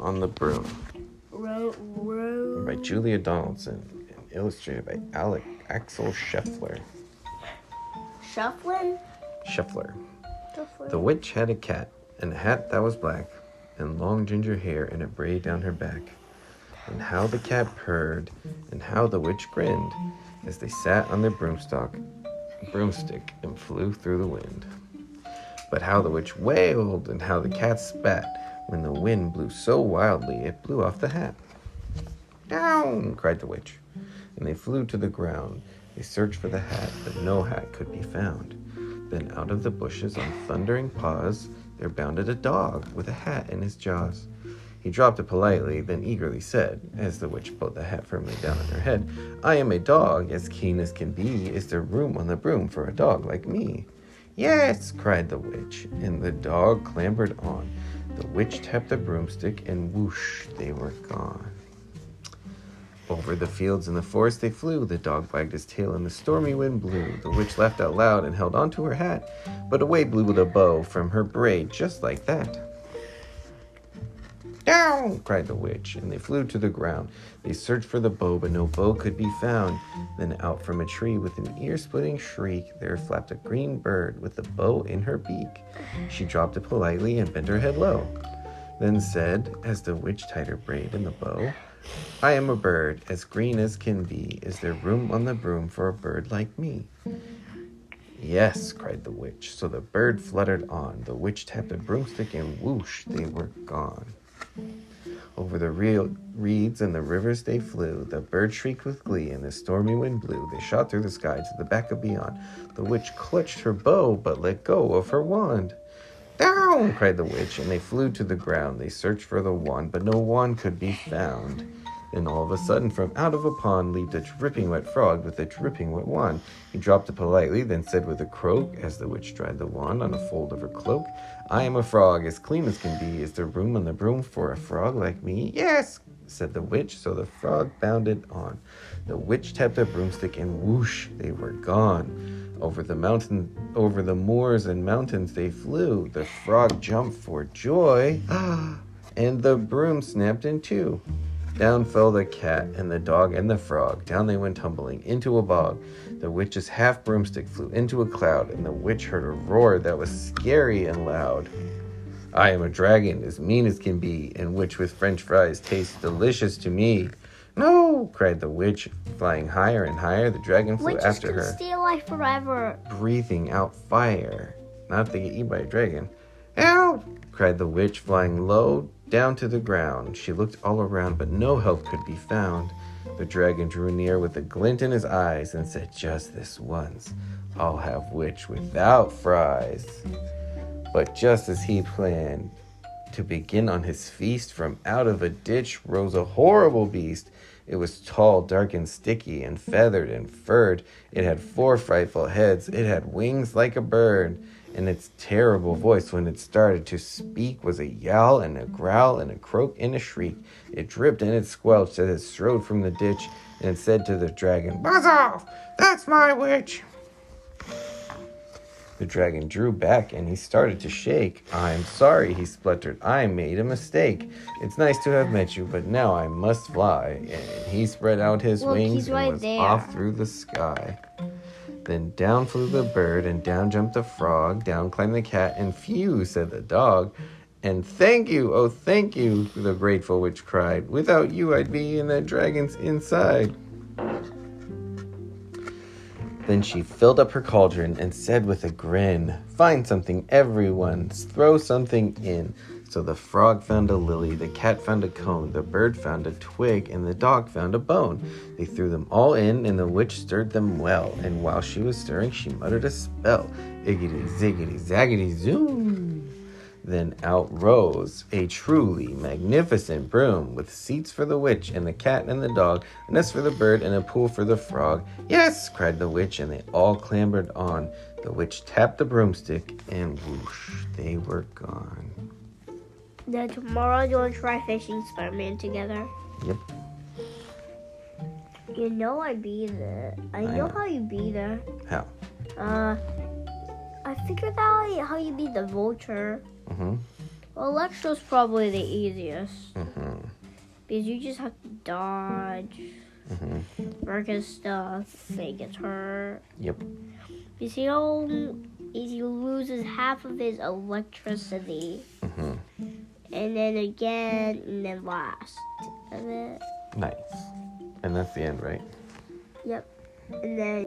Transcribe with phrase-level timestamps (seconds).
[0.00, 0.66] on the Broom
[1.30, 6.80] Ro- ro- by Julia Donaldson and illustrated by Alec Axel Scheffler.
[8.34, 8.98] Scheffler.
[9.46, 10.90] Shuffling.
[10.90, 11.90] The witch had a cat,
[12.20, 13.30] and a hat that was black,
[13.78, 16.02] and long ginger hair and a braid down her back.
[16.86, 18.30] And how the cat purred,
[18.72, 19.92] and how the witch grinned,
[20.46, 21.90] as they sat on their broomstick,
[22.72, 24.66] broomstick and flew through the wind.
[25.70, 28.26] But how the witch wailed, and how the cat spat,
[28.70, 31.34] when the wind blew so wildly it blew off the hat.
[32.48, 33.16] Down!
[33.16, 33.74] cried the witch,
[34.36, 35.62] and they flew to the ground.
[35.96, 38.54] They searched for the hat, but no hat could be found.
[39.10, 41.48] Then out of the bushes on thundering paws
[41.78, 44.28] there bounded a dog with a hat in his jaws.
[44.78, 48.56] He dropped it politely, then eagerly said, as the witch pulled the hat firmly down
[48.56, 49.10] on her head,
[49.42, 51.48] I am a dog, as keen as can be.
[51.48, 53.86] Is there room on the broom for a dog like me?
[54.36, 57.68] Yes, cried the witch, and the dog clambered on.
[58.20, 61.50] The witch tapped the broomstick, and whoosh, they were gone.
[63.08, 64.84] Over the fields and the forest they flew.
[64.84, 67.16] The dog wagged his tail and the stormy wind blew.
[67.22, 69.28] The witch laughed out loud and held onto her hat,
[69.68, 72.69] but away blew the bow from her braid just like that.
[74.70, 75.18] Down!
[75.24, 77.08] cried the witch, and they flew to the ground.
[77.42, 79.80] They searched for the bow, but no bow could be found.
[80.16, 84.22] Then out from a tree with an ear splitting shriek, there flapped a green bird
[84.22, 85.62] with a bow in her beak.
[86.08, 88.06] She dropped it politely and bent her head low.
[88.78, 91.52] Then said, as the witch tied her braid in the bow,
[92.22, 94.38] I am a bird, as green as can be.
[94.42, 96.86] Is there room on the broom for a bird like me?
[98.22, 99.52] Yes, cried the witch.
[99.52, 101.02] So the bird fluttered on.
[101.06, 104.14] The witch tapped a broomstick, and whoosh, they were gone.
[105.40, 108.04] Over the real reeds and the rivers they flew.
[108.04, 110.46] The bird shrieked with glee, and the stormy wind blew.
[110.52, 112.38] They shot through the sky to the back of beyond.
[112.74, 115.74] The witch clutched her bow, but let go of her wand.
[116.36, 116.92] Down!
[116.92, 118.78] cried the witch, and they flew to the ground.
[118.78, 121.64] They searched for the wand, but no wand could be found.
[122.12, 125.24] Then all of a sudden, from out of a pond leaped a dripping wet frog
[125.24, 126.40] with a dripping wet wand.
[126.72, 130.02] He dropped it politely, then said with a croak, as the witch dried the wand
[130.02, 131.06] on a fold of her cloak,
[131.50, 133.22] I am a frog, as clean as can be.
[133.22, 135.52] Is there room on the broom for a frog like me?
[135.54, 136.96] Yes, said the witch.
[136.96, 138.58] So the frog bounded on.
[139.06, 142.56] The witch tapped a broomstick, and whoosh, they were gone.
[142.60, 146.08] Over the mountain, over the moors and mountains they flew.
[146.08, 148.20] The frog jumped for joy,
[149.16, 151.00] and the broom snapped in two.
[151.60, 154.06] Down fell the cat and the dog and the frog.
[154.06, 155.78] Down they went tumbling into a bog.
[156.20, 159.98] The witch's half broomstick flew into a cloud, and the witch heard a roar that
[159.98, 161.50] was scary and loud.
[162.32, 166.00] I am a dragon, as mean as can be, and which with French fries tastes
[166.00, 167.10] delicious to me.
[167.56, 168.88] No, cried the witch,
[169.18, 170.30] flying higher and higher.
[170.30, 172.78] The dragon flew Witches after can her stay alive forever.
[172.88, 174.56] breathing out fire.
[174.88, 176.08] Not they get eaten by a dragon.
[176.56, 177.04] Help!
[177.32, 180.16] cried the witch, flying low down to the ground.
[180.16, 182.72] She looked all around, but no help could be found.
[183.18, 187.12] The dragon drew near with a glint in his eyes and said, Just this once,
[187.56, 189.86] I'll have witch without fries.
[190.92, 192.50] But just as he planned
[193.12, 197.30] to begin on his feast, from out of a ditch rose a horrible beast.
[197.66, 200.82] It was tall, dark, and sticky, and feathered and furred.
[201.12, 202.68] It had four frightful heads.
[202.68, 204.42] It had wings like a bird.
[204.74, 209.18] And its terrible voice, when it started to speak, was a yowl and a growl
[209.20, 210.36] and a croak and a shriek.
[210.72, 213.28] It dripped and it squelched as it strode from the ditch,
[213.62, 215.44] and said to the dragon, Buzz off!
[215.78, 216.82] That's my witch!
[218.98, 221.42] The dragon drew back and he started to shake.
[221.54, 222.98] I'm sorry, he spluttered.
[223.02, 224.30] I made a mistake.
[224.60, 227.18] It's nice to have met you, but now I must fly.
[227.30, 229.58] And he spread out his Look, wings and right was there.
[229.58, 230.98] off through the sky.
[231.84, 235.74] Then down flew the bird, and down jumped the frog, down climbed the cat, and
[235.74, 237.14] phew, said the dog.
[237.62, 240.88] And thank you, oh, thank you, the grateful witch cried.
[240.88, 243.54] Without you, I'd be in the dragon's inside.
[246.46, 251.58] Then she filled up her cauldron and said with a grin, Find something, everyone, throw
[251.58, 252.54] something in.
[252.90, 256.32] So the frog found a lily, the cat found a cone, the bird found a
[256.32, 258.20] twig, and the dog found a bone.
[258.58, 261.16] They threw them all in, and the witch stirred them well.
[261.22, 263.48] And while she was stirring, she muttered a spell
[263.84, 266.28] Iggity, ziggity, zaggity, zoom.
[266.82, 272.24] Then out rose a truly magnificent broom with seats for the witch and the cat
[272.24, 275.06] and the dog, a nest for the bird and a pool for the frog.
[275.28, 277.88] Yes, cried the witch, and they all clambered on.
[278.24, 282.29] The witch tapped the broomstick, and whoosh, they were gone.
[283.30, 286.06] Then tomorrow you want to try fishing Spider-Man together.
[286.46, 286.56] Yep.
[288.76, 290.16] You know I be there.
[290.34, 290.68] I I know know.
[290.68, 291.60] how you be there.
[291.88, 292.06] How?
[292.58, 292.96] Uh,
[294.04, 296.42] I figured out how you be the vulture.
[296.70, 296.96] Mm-hmm.
[297.54, 300.26] Well, Electro's probably the easiest Mm-hmm.
[300.88, 302.80] because you just have to dodge,
[303.30, 304.00] Mm-hmm.
[304.04, 305.06] work his stuff,
[305.38, 306.42] he gets hurt.
[306.58, 306.82] Yep.
[307.60, 308.26] You see how
[308.92, 312.02] he loses half of his electricity.
[313.32, 315.58] And then again, and then last
[316.12, 316.62] of it.
[316.96, 317.14] Nice.
[318.02, 318.82] And that's the end, right?
[319.64, 319.86] Yep.
[320.42, 320.86] And then